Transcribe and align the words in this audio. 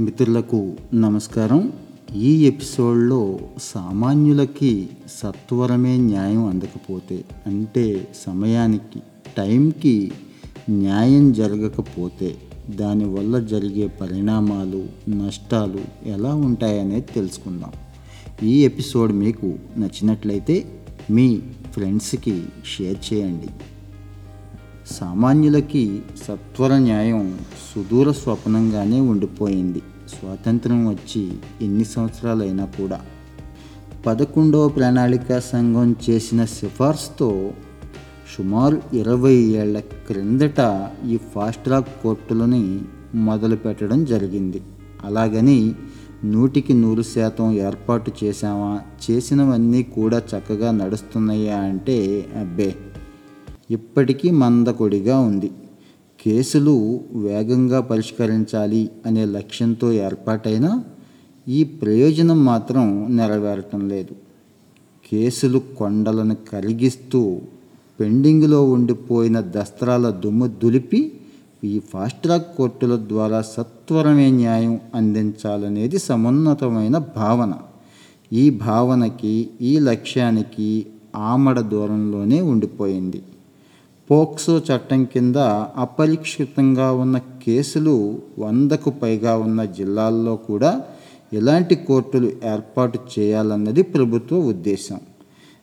మిత్రులకు 0.00 0.76
నమస్కారం. 0.94 1.72
ఈ 2.14 2.46
ఎపిసోడ్లో 2.46 3.38
సామాన్యులకి 3.58 4.88
సత్వరమే 5.08 5.96
న్యాయం 5.96 6.44
అందకపోతే 6.44 7.24
అంటే 7.46 8.08
సమయానికి 8.26 9.00
టైంకి 9.36 10.12
న్యాయం 10.70 11.32
జరగకపోతే 11.32 12.36
దానివల్ల 12.70 13.38
జరిగే 13.38 13.86
పరిణామాలు 13.86 14.86
నష్టాలు 15.08 15.80
ఎలా 16.06 16.34
ఉంటాయనేది 16.34 17.06
తెలుసుకుందాం. 17.14 17.72
ఈ 18.42 18.64
ఎపిసోడ్ 18.64 19.12
మీకు 19.12 19.46
నచ్చినట్లయితే 19.76 20.82
మీ 21.10 21.40
ఫ్రెండ్స్కి 21.72 22.42
షేర్ 22.78 23.12
చేయండి. 23.12 23.48
సామాన్యులకి 24.86 26.02
సత్వర 26.26 26.78
న్యాయం 26.78 27.38
సుదూర 27.74 28.12
స్వప్నంగానే 28.12 29.00
ఉండిపోయింది. 29.00 29.82
స్వాతంత్రం 30.08 30.88
వచ్చి 30.88 31.32
ఎన్ని 31.62 31.84
సంవత్సరాలైనా 31.84 32.64
కూడా. 32.64 33.00
పదకొండవ 34.06 34.68
ప్రణాళిక 34.68 35.38
సంఘం 35.38 35.96
చేసిన 36.10 36.44
సిఫార్సుతో 36.44 37.52
సుమారు 38.36 38.82
ఇరవై 38.92 39.34
ఏళ్ళ 39.34 39.80
క్రిందట 39.80 40.88
ఈ 41.06 41.16
ఫాస్ట్ 41.16 41.64
ట్రాక్ 41.64 42.02
కోర్టులని 42.02 42.80
మొదలు 43.14 43.56
పెట్టడం 43.56 44.04
జరిగింది. 44.04 44.62
అలాగని 45.04 45.74
నూటికి 46.24 46.74
నూరు 46.74 47.02
శాతం 47.02 47.52
ఏర్పాటు 47.52 48.12
చేశామా? 48.24 48.80
చేసినవన్నీ 49.10 49.82
కూడా 49.82 50.18
చక్కగా 50.18 50.70
నడుస్తున్నాయా 50.70 51.56
అంటే 51.56 52.26
అబ్బే! 52.40 52.74
ఇప్పటికీ 53.70 54.30
మందకొడిగా 54.30 55.18
ఉంది. 55.18 55.50
కేసులు 56.22 57.00
వేగంగా 57.12 57.80
పరిష్కరించాలి 57.80 58.90
అనే 59.06 59.24
లక్ష్యంతో 59.24 59.92
ఏర్పాటైన 59.92 60.82
ఈ 61.48 61.64
ప్రయోజనం 61.64 62.44
మాత్రం 62.44 63.16
నెరవేరటం 63.16 63.88
లేదు. 63.88 64.14
కేసులు 65.12 65.58
కొండలను 65.58 66.36
కరిగిస్తూ 66.52 67.40
పెండింగ్లో 68.00 68.64
ఉండిపోయిన 68.64 69.40
దస్త్రాల 69.40 70.10
దుమ్ము 70.10 70.46
దులిపి 70.46 71.12
ఈ 71.64 71.78
ఫాస్ట్ 71.78 72.22
ట్రాక్ 72.22 72.56
కోర్టుల 72.56 72.96
ద్వారా 72.96 73.42
సత్వరమే 73.42 74.30
న్యాయం 74.30 74.80
అందించాలనేది 74.94 75.98
సమున్నతమైన 75.98 76.98
భావన. 76.98 77.54
ఈ 78.32 78.50
భావనకి 78.50 79.48
ఈ 79.62 79.78
లక్ష్యానికి 79.78 80.86
ఆమడ 81.16 81.60
దూరంలోనే 81.60 82.40
ఉండిపోయింది. 82.40 83.22
పోక్సో 84.10 84.54
చట్టం 84.58 85.04
కింద 85.04 85.36
అపరిక్షితంగా 85.76 86.92
ఉన్న 86.92 87.18
కేసులు 87.18 87.94
వందకు 88.38 88.90
పైగా 88.90 89.36
ఉన్న 89.36 89.64
జిల్లాల్లో 89.64 90.36
కూడా 90.36 90.82
ఎలాంటి 91.32 91.74
కోర్టులు 91.74 92.32
ఏర్పాటు 92.44 92.98
చేయాలన్నది 93.14 93.82
ప్రభుత్వ 93.82 94.36
ఉద్దేశం. 94.36 95.00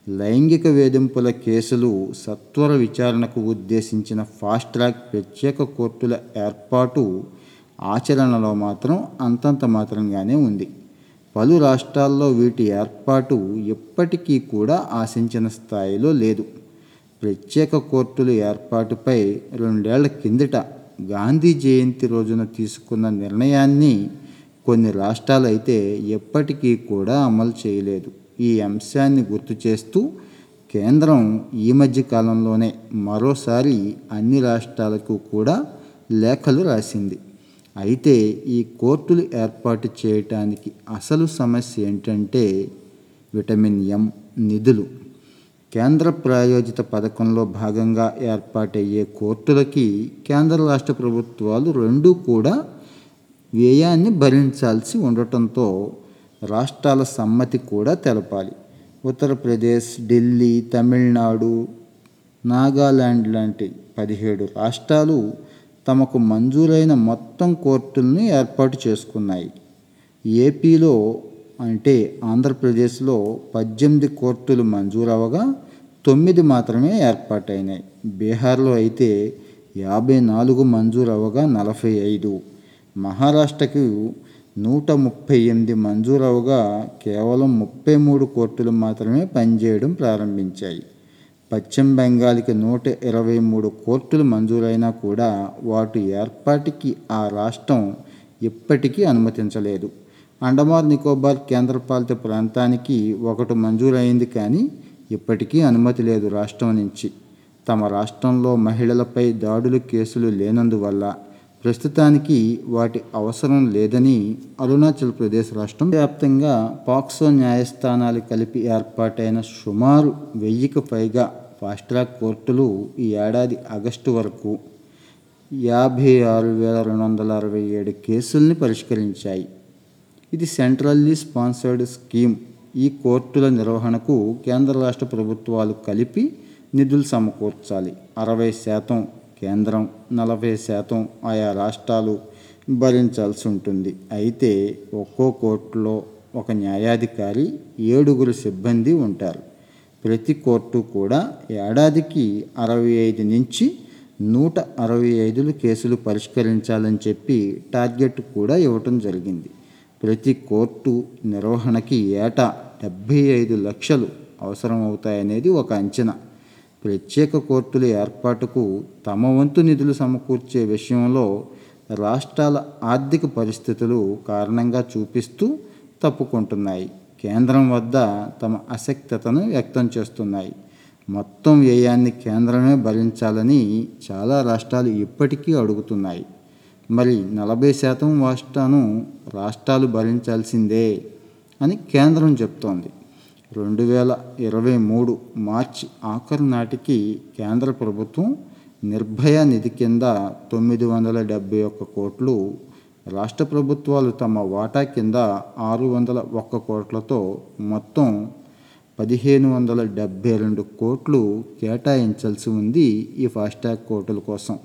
లైంగిక 0.10 0.68
వేధింపుల 0.68 1.30
కేసులు 1.30 2.10
సత్వర 2.26 2.72
విచారణకు 2.72 3.42
ఉద్దేశించిన 3.42 4.24
ఫాస్ట్ 4.24 4.74
ట్రాక్ 4.74 5.14
ప్రత్యేక 5.14 5.64
కోర్టుల 5.64 6.14
ఏర్పాటు 6.38 7.24
ఆచరణలో 7.82 8.54
మాత్రం 8.54 9.08
అంతంత 9.22 9.66
మాత్రంగానే 9.66 10.36
ఉంది. 10.36 10.68
పలు 11.36 11.58
రాష్ట్రాల్లో 11.60 12.30
వీటి 12.30 12.64
ఏర్పాటు 12.64 13.36
ఎప్పటికీ 13.68 14.40
కూడా 14.40 14.88
ఆశించిన 14.94 15.48
స్థాయిలో 15.48 16.12
లేదు. 16.12 16.44
ప్రత్యేక 17.22 17.78
కోర్టుల 17.92 18.30
ఏర్పాటుపై 18.50 19.20
రెండేళ్ళ 19.54 20.08
కిందట 20.22 20.56
గాంధీ 21.12 21.52
జయంతి 21.64 22.06
రోజున 22.08 22.44
తీసుకున్న 22.58 23.10
నిర్ణయాన్ని 23.24 23.94
కొన్ని 24.68 24.92
రాష్ట్రాలు 24.92 25.48
అయితే 25.48 25.76
ఎప్పటికీ 26.18 26.72
కూడా 26.90 27.16
అమలు 27.20 27.54
చేయలేదు. 27.62 28.10
ఈ 28.40 28.52
అంశాన్ని 28.60 29.24
గుర్తు 29.32 29.56
చేస్తూ 29.66 30.02
కేంద్రం 30.74 31.22
ఈ 31.54 31.70
మధ్య 31.72 32.02
కాలంలోనే 32.14 32.70
మరోసారి 33.10 33.76
అన్ని 34.12 34.40
రాష్ట్రాలకు 34.42 35.16
కూడా 35.32 35.56
లేఖలు 36.12 36.62
రాసింది. 36.62 37.18
అయితే 37.76 38.16
ఈ 38.56 38.60
కోర్టులు 38.82 39.24
ఏర్పాటు 39.44 39.90
చేయటానికి 40.02 40.72
అసలు 40.90 41.26
సమస్య 41.40 41.88
ఏంటంటే 41.88 42.44
విటమిన్ 43.34 43.80
ఎం 43.98 44.04
నిధులు. 44.40 44.86
కేంద్ర 45.74 46.10
ప్రాయోజిత 46.10 46.82
పథకంలో 46.82 47.46
భాగంగా 47.46 48.18
ఏర్పాటయ్యే 48.22 49.04
కోర్టులకి 49.20 50.12
కేంద్ర 50.28 50.58
రాష్ట్ర 50.68 50.94
ప్రభుత్వాలు 50.94 51.72
రెండూ 51.72 52.14
కూడా 52.14 52.64
వ్యయాన్ని 53.54 54.10
భరించాల్సి 54.10 54.98
ఉండటంతో 54.98 55.68
రాష్ట్రాల 56.44 57.04
సమ్మతి 57.04 57.58
కూడా 57.58 57.94
తెలపాలి. 57.94 58.54
ఉత్తరప్రదేశ్ 59.06 60.02
ఢిల్లీ 60.02 60.62
తమిళనాడు 60.74 61.68
నాగాలాండ్ 62.44 63.28
లాంటి 63.28 63.68
పదిహేడు 63.98 64.48
రాష్ట్రాలు 64.58 65.18
తమకు 65.88 66.18
మంజూరైన 66.18 66.94
మొత్తం 66.94 67.54
కోర్టుల్ని 67.54 68.24
ఏర్పాటు 68.40 68.78
చేసుకున్నాయి. 68.88 69.52
ఏపీలో 70.26 70.94
అంటే 71.62 72.20
ఆంధ్రప్రదేశ్లో 72.24 73.40
పద్దెనిమిది 73.56 74.08
కోర్టులు 74.08 74.64
మంజూరవగా 74.64 75.56
తొమ్మిది 76.06 76.42
మాత్రమే 76.42 77.00
ఏర్పాటైనాయి. 77.00 77.84
బీహార్లో 78.06 78.72
అయితే 78.72 79.34
యాభై 79.78 80.20
నాలుగు 80.20 80.64
మంజూరవగా 80.64 81.46
నలభై 81.46 81.92
ఐదు. 81.92 82.42
మహారాష్ట్రకు 82.98 84.14
నూట 84.58 84.92
ముప్పై 84.92 85.38
ఎనిమిది 85.40 85.74
మంజూరవగా 85.74 86.90
కేవలం 87.04 87.60
ముప్పై 87.60 87.96
మూడు 87.96 88.26
కోర్టులు 88.26 88.72
మాత్రమే 88.72 89.26
పనిచేయడం 89.26 89.94
ప్రారంభించాయి. 89.94 90.84
పశ్చిమ 91.52 91.96
బెంగాల్కి 91.96 92.54
నూట 92.54 92.88
ఇరవై 93.04 93.40
మూడు 93.40 93.72
కోర్టులు 93.86 94.24
మంజూరైనా 94.24 94.92
కూడా 94.92 95.50
వాటి 95.64 96.00
ఏర్పాటుకి 96.00 96.96
ఆ 97.12 97.28
రాష్ట్రం 97.28 97.96
ఇప్పటికీ 98.42 99.04
అనుమతించలేదు. 99.04 99.90
అండమాన్ 100.42 100.90
నికోబార్ 100.90 101.40
కేంద్రపాలిత 101.50 102.12
ప్రాంతానికి 102.24 102.98
ఒకటి 103.32 103.54
మంజూరైంది 103.54 104.26
కానీ 104.26 104.62
ఇప్పటికీ 105.12 105.62
అనుమతి 105.62 106.04
లేదు 106.04 106.28
రాష్ట్రం 106.28 106.72
నుంచి. 106.76 107.08
తమ 107.68 107.88
రాష్ట్రంలో 107.88 108.56
మహిళలపై 108.68 109.26
దాడులు 109.44 109.80
కేసులు 109.92 110.30
లేనందువల్ల 110.30 111.04
ప్రస్తుతానికి 111.66 112.60
వాటి 112.68 113.00
అవసరం 113.16 113.62
లేదని 113.74 114.16
అరుణాచల్ 114.60 115.12
ప్రదేశ్ 115.12 115.54
రాష్ట్రం 115.54 115.90
వ్యాప్తంగా 115.90 116.56
పాక్సో 116.88 117.30
న్యాయస్థానాలు 117.30 118.20
కలిపి 118.32 118.60
ఏర్పాటైన 118.78 119.42
సుమారు 119.42 120.12
వెయ్యికి 120.36 120.80
పైగా 120.92 121.26
ఫాస్ట్ 121.62 121.90
ట్రాక్ 121.90 122.20
కోర్టులు 122.20 122.68
ఈ 123.00 123.08
ఏడాది 123.26 123.58
ఆగస్టు 123.72 124.12
వరకు 124.12 124.52
యాభై 125.52 126.14
ఆరు 126.24 126.52
వేల 126.62 126.78
రెండు 126.82 127.04
వందల 127.04 127.32
అరవై 127.32 127.62
ఏడు 127.80 127.92
కేసుల్ని 128.06 128.56
పరిష్కరించాయి. 128.56 129.46
ఇది 130.34 130.46
సెంట్రల్లీ 130.46 131.16
స్పాన్సర్డ్ 131.16 131.84
స్కీమ్. 131.86 132.36
ఈ 132.76 132.86
కోర్టుల 133.04 133.50
నిర్వహణకు 133.50 134.16
కేంద్ర 134.46 134.74
రాష్ట్ర 134.80 135.06
ప్రభుత్వాలు 135.06 135.74
కలిపి 135.88 136.24
నిధులు 136.76 137.04
సమకూర్చాలి. 137.04 137.92
అరవై 138.18 138.52
శాతం 138.66 139.00
కేంద్రం 139.42 139.90
నలభై 140.12 140.56
శాతం 140.68 141.00
ఆయా 141.26 141.52
రాష్ట్రాలు 141.52 142.14
భరించాల్సి 142.70 143.48
ఉంటుంది. 143.48 143.96
అయితే 144.12 144.52
ఒక్కో 144.94 145.32
కోర్టులో 145.44 146.04
ఒక 146.36 146.52
న్యాయాధికారి 146.52 147.46
ఏడుగురు 147.80 148.32
సిబ్బంది 148.32 148.94
ఉంటారు. 148.94 149.42
ప్రతి 150.06 150.34
కోర్టు 150.34 150.80
కూడా 150.94 151.20
ఏడాదికి 151.52 152.46
అరవై 152.58 152.94
ఐదు 153.08 153.24
నుంచి 153.34 153.66
నూట 154.34 154.60
అరవై 154.84 155.12
ఐదులు 155.28 155.52
కేసులు 155.64 155.96
పరిష్కరించాలని 156.08 157.00
చెప్పి 157.08 157.38
టార్గెట్ 157.74 158.22
కూడా 158.36 158.56
ఇవ్వటం 158.68 159.00
జరిగింది. 159.00 159.50
ప్రతి 160.04 160.34
కోర్టు 160.34 161.04
నిర్వహణకి 161.26 161.96
ఏటా 161.96 162.54
డెబ్భై 162.84 163.16
ఐదు 163.16 163.56
లక్షలు 163.56 164.08
అవసరమవుతాయనేది 164.42 165.50
ఒక 165.50 165.74
అంచనా. 165.74 166.14
ప్రత్యేక 166.86 167.38
కోర్టుల 167.38 167.86
ఏర్పాటుకు 167.86 168.84
తమ 169.08 169.28
వంతు 169.28 169.62
నిధులు 169.62 169.94
సమకూర్చే 169.94 170.66
విషయంలో 170.66 171.46
రాష్ట్రాల 172.00 172.64
ఆర్థిక 172.84 173.26
పరిస్థితులు 173.26 174.18
కారణంగా 174.28 174.86
చూపిస్తూ 174.98 175.58
తప్పుకుంటున్నాయి. 176.04 176.92
కేంద్రం 177.24 177.70
వద్ద 177.70 177.94
తమ 178.42 178.60
అసక్తతను 178.72 179.50
వ్యక్తం 179.50 179.90
చేస్తున్నాయి. 179.98 180.56
మొత్తం 181.10 181.60
వ్యయాన్ని 181.60 182.12
కేంద్రమే 182.12 182.76
భరించాలని 182.76 183.88
చాలా 184.12 184.42
రాష్ట్రాలు 184.42 184.88
ఇప్పటికీ 184.88 185.54
అడుగుతున్నాయి. 185.54 186.26
మరి 186.92 187.24
నలభై 187.34 187.72
శాతం 187.74 188.22
వాటాను 188.22 189.06
రాష్ట్రాలు 189.34 189.88
భరించాల్సిందే 189.88 190.88
అని 191.62 191.76
కేంద్రం 191.76 192.32
చెప్తోంది. 192.34 192.90
రెండు 193.58 193.84
వేల 193.84 194.18
ఇరవై 194.40 194.78
మూడు 194.78 195.18
మార్చి 195.38 195.88
ఆఖరు 196.06 196.44
నాటికి 196.44 196.98
కేంద్ర 197.38 197.72
ప్రభుత్వం 197.72 198.38
నిర్భయ 198.84 199.44
నిధి 199.44 199.70
కింద 199.70 200.02
తొమ్మిది 200.52 200.86
వందల 200.86 201.22
డెబ్బై 201.22 201.62
ఒక్క 201.62 201.84
కోట్లు 201.84 202.36
రాష్ట్ర 203.08 203.46
ప్రభుత్వాలు 203.46 204.12
తమ 204.12 204.40
వాటా 204.40 204.84
కింద 204.84 205.16
ఆరు 205.70 205.86
వందల 205.86 206.20
ఒక్క 206.34 206.58
కోట్లతో 206.58 207.20
మొత్తం 207.60 208.08
పదిహేను 209.00 209.56
వందల 209.56 209.84
డెబ్బై 209.84 210.38
రెండు 210.38 210.62
కోట్లు 210.62 211.44
కేటాయించాల్సి 211.62 212.50
ఉంది 212.50 213.08
ఈ 213.18 213.28
ఫాస్టాగ్ 213.28 213.78
కోర్టుల 213.78 214.20
కోసం. 214.20 214.60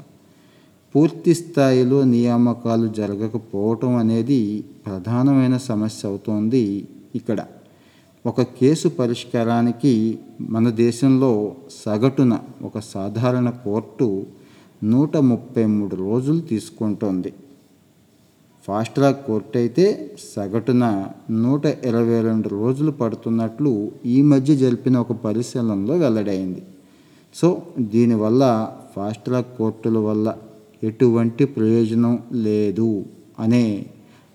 పూర్తి 0.94 1.34
స్థాయిలో 1.34 2.04
నియామకాలు 2.04 2.88
జరగకపోవటం 2.88 3.96
అనేది 3.96 4.64
ప్రధానమైన 4.86 5.56
సమస్య 5.56 6.08
అవుతోంది 6.08 6.88
ఇక్కడ. 7.14 7.46
ఒక 8.26 8.42
కేసు 8.42 8.88
పరిష్కారానికి 8.88 10.18
మన 10.50 10.70
దేశంలో 10.70 11.56
సగటున 11.84 12.38
ఒక 12.62 12.78
సాధారణ 12.78 13.50
కోర్టు 13.50 14.26
నూట 14.84 15.16
ముప్పై 15.16 15.66
మూడు 15.66 15.96
రోజులు 15.96 16.40
తీసుకుంటోంది. 16.40 17.32
ఫాస్ట్ 18.68 18.94
ట్రాక్ 18.94 19.26
కోర్టు 19.26 19.58
అయితే 19.58 19.84
సగటున 20.34 20.84
నూట 21.30 21.66
ఇరవై 21.84 22.22
రెండు 22.22 22.48
రోజులు 22.48 22.90
పడుతున్నట్లు 22.90 23.90
ఈ 24.06 24.22
మధ్య 24.22 24.56
జరిపిన 24.56 24.96
ఒక 24.98 25.12
పరిశీలనలో 25.12 25.96
వెల్లడైంది. 25.96 26.62
సో 27.34 27.62
దీనివల్ల 27.80 28.42
ఫాస్ట్ 28.96 29.24
ట్రాక్ 29.24 29.58
కోర్టుల 29.58 29.98
వల్ల 29.98 30.36
ఎటువంటి 30.84 31.44
ప్రయోజనం 31.44 32.18
లేదు 32.32 33.04
అనే 33.38 33.86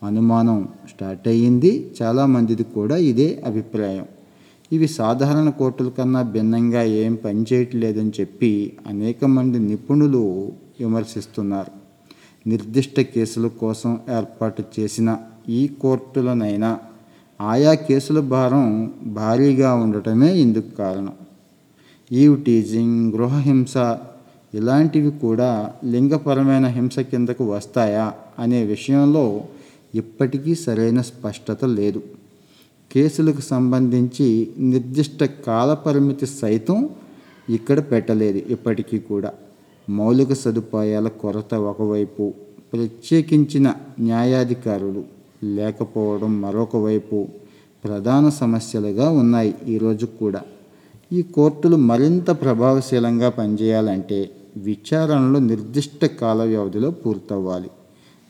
అనుమానం 0.03 0.67
స్టార్ట్ 0.89 1.27
అయ్యింది. 1.27 1.91
చాలామందిది 2.01 2.63
కూడా 2.63 2.97
ఇదే 2.97 3.43
అభిప్రాయం. 3.45 4.05
ఇవి 4.71 4.88
సాధారణ 4.88 5.49
కోర్టుల 5.49 5.89
కన్నా 5.89 6.21
భిన్నంగా 6.21 6.83
ఏం 6.83 7.15
పనిచేయట్లేదని 7.15 8.11
చెప్పి 8.19 8.77
అనేక 8.88 9.25
మంది 9.25 9.59
నిపుణులు 9.59 10.51
విమర్శిస్తున్నారు. 10.79 11.71
నిర్దిష్ట 12.49 12.99
కేసుల 12.99 13.47
కోసం 13.47 13.99
ఏర్పాటు 14.17 14.63
చేసిన 14.79 15.17
ఈ 15.49 15.67
కోర్టులనైనా 15.67 16.79
ఆయా 17.41 17.73
కేసుల 17.73 18.19
భారం 18.19 18.93
భారీగా 19.03 19.73
ఉండటమే 19.73 20.39
ఇందుకు 20.41 20.75
కారణం. 20.75 21.13
ఈవ్ 22.11 22.43
టీజింగ్ 22.43 23.13
గృహహింస 23.13 23.77
ఇలాంటివి 24.53 25.12
కూడా 25.12 25.74
లింగపరమైన 25.86 26.68
హింస 26.68 27.00
కిందకు 27.00 27.44
వస్తాయా 27.44 28.13
అనే 28.39 28.65
విషయంలో 28.65 29.42
ఇప్పటికీ 29.95 30.56
సరైన 30.56 31.01
స్పష్టత 31.01 31.65
లేదు. 31.65 32.01
కేసులకు 32.92 33.42
సంబంధించి 33.42 34.48
నిర్దిష్ట 34.59 35.24
కాలపరిమితి 35.24 36.25
సైతం 36.25 36.89
ఇక్కడ 37.50 37.80
పెట్టలేదు 37.80 38.42
ఇప్పటికీ 38.50 39.00
కూడా. 39.00 39.31
మౌలిక 39.89 40.33
సదుపాయాల 40.33 41.07
కొరత 41.07 41.53
ఒకవైపు 41.56 42.33
ప్రత్యేకించిన 42.74 43.74
న్యాయాధికారులు 44.00 45.03
లేకపోవడం 45.44 46.42
మరొక 46.42 46.75
వైపు 46.77 47.27
ప్రధాన 47.86 48.30
సమస్యలుగా 48.30 49.09
ఉన్నాయి 49.09 49.53
ఈరోజు 49.68 50.06
కూడా. 50.06 50.42
ఈ 51.13 51.21
కోర్టులు 51.21 51.75
మరింత 51.75 52.30
ప్రభావశీలంగా 52.42 53.30
పనిచేయాలంటే 53.30 54.30
విచారణలు 54.57 55.38
నిర్దిష్ట 55.38 56.06
కాల 56.06 56.44
వ్యవధిలో 56.44 56.92
పూర్తవ్వాలి. 56.92 57.69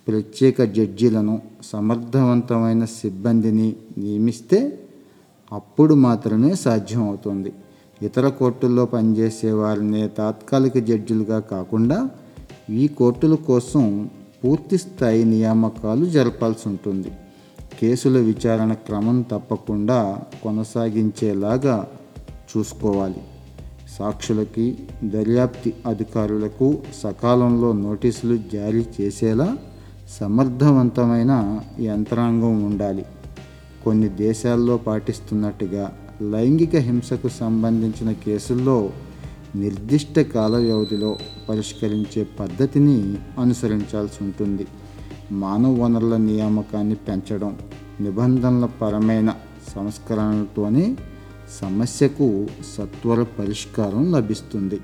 ప్రత్యేక 0.08 0.64
జడ్జీలను 0.64 1.42
సమర్థవంతమైన 1.64 2.86
సిబ్బందిని 2.86 3.76
నియమిస్తే 3.98 4.80
అప్పుడు 5.54 5.94
మాత్రమే 5.94 6.56
సాధ్యం 6.56 7.04
అవుతుంది 7.04 7.54
ఇతర 8.02 8.28
కోర్టుల్లో 8.30 8.86
పనిచేసే 8.86 9.52
వారిని 9.52 10.08
తాత్కాలిక 10.08 10.78
జడ్జిలుగా 10.78 11.40
కాకుండా 11.40 12.10
ఈ 12.70 12.88
కోర్టుల 12.88 13.36
కోసం 13.36 14.10
పూర్తి 14.46 14.78
స్థాయి 14.78 15.26
నియామకాలు 15.26 16.06
జరపాల్సి 16.06 16.70
ఉంటుంది. 16.70 17.12
కేసుల 17.80 18.18
విచారణ 18.18 18.74
క్రమం 18.74 19.22
తప్పకుండా 19.22 20.22
కొనసాగించేలాగా 20.44 21.88
చూసుకోవాలి. 22.58 23.22
సాక్షులకి 24.00 24.78
దర్యాప్తి 25.04 25.74
అధికారులకు 25.88 26.78
సకాలంలో 27.04 27.74
నోటీసులు 27.74 28.38
జారీ 28.54 28.86
చేసేలా 29.02 29.58
సమర్థవంతమైన 30.20 31.60
యంత్రాంగం 31.80 32.64
ఉండాలి. 32.64 33.06
కొన్ని 33.86 34.10
దేశాల్లో 34.10 34.78
పాటిస్తున్నట్టుగా 34.78 35.98
లైంగిక 36.22 36.76
హింసకు 36.76 37.30
సంబంధించిన 37.30 38.12
కేసుల్లో 38.12 38.90
నిర్దిష్ట 39.56 40.20
కాల 40.20 40.56
వ్యవధిలో 40.58 41.18
పరిష్కరించే 41.50 42.28
పద్ధతిని 42.40 43.16
అనుసరించాల్సి 43.42 44.24
ఉంటుంది. 44.24 44.68
మానవ 45.32 45.84
వనరుల 45.84 46.18
నియామకాన్ని 46.18 46.96
పెంచడం 46.96 47.58
నిబంధనల 48.02 48.66
పరమైన 48.82 49.34
సంస్కరణలతోనే 49.76 50.96
సమస్యకు 51.60 52.48
సత్వర 52.78 53.24
పరిష్కారం 53.24 54.12
లభిస్తుంది. 54.12 54.80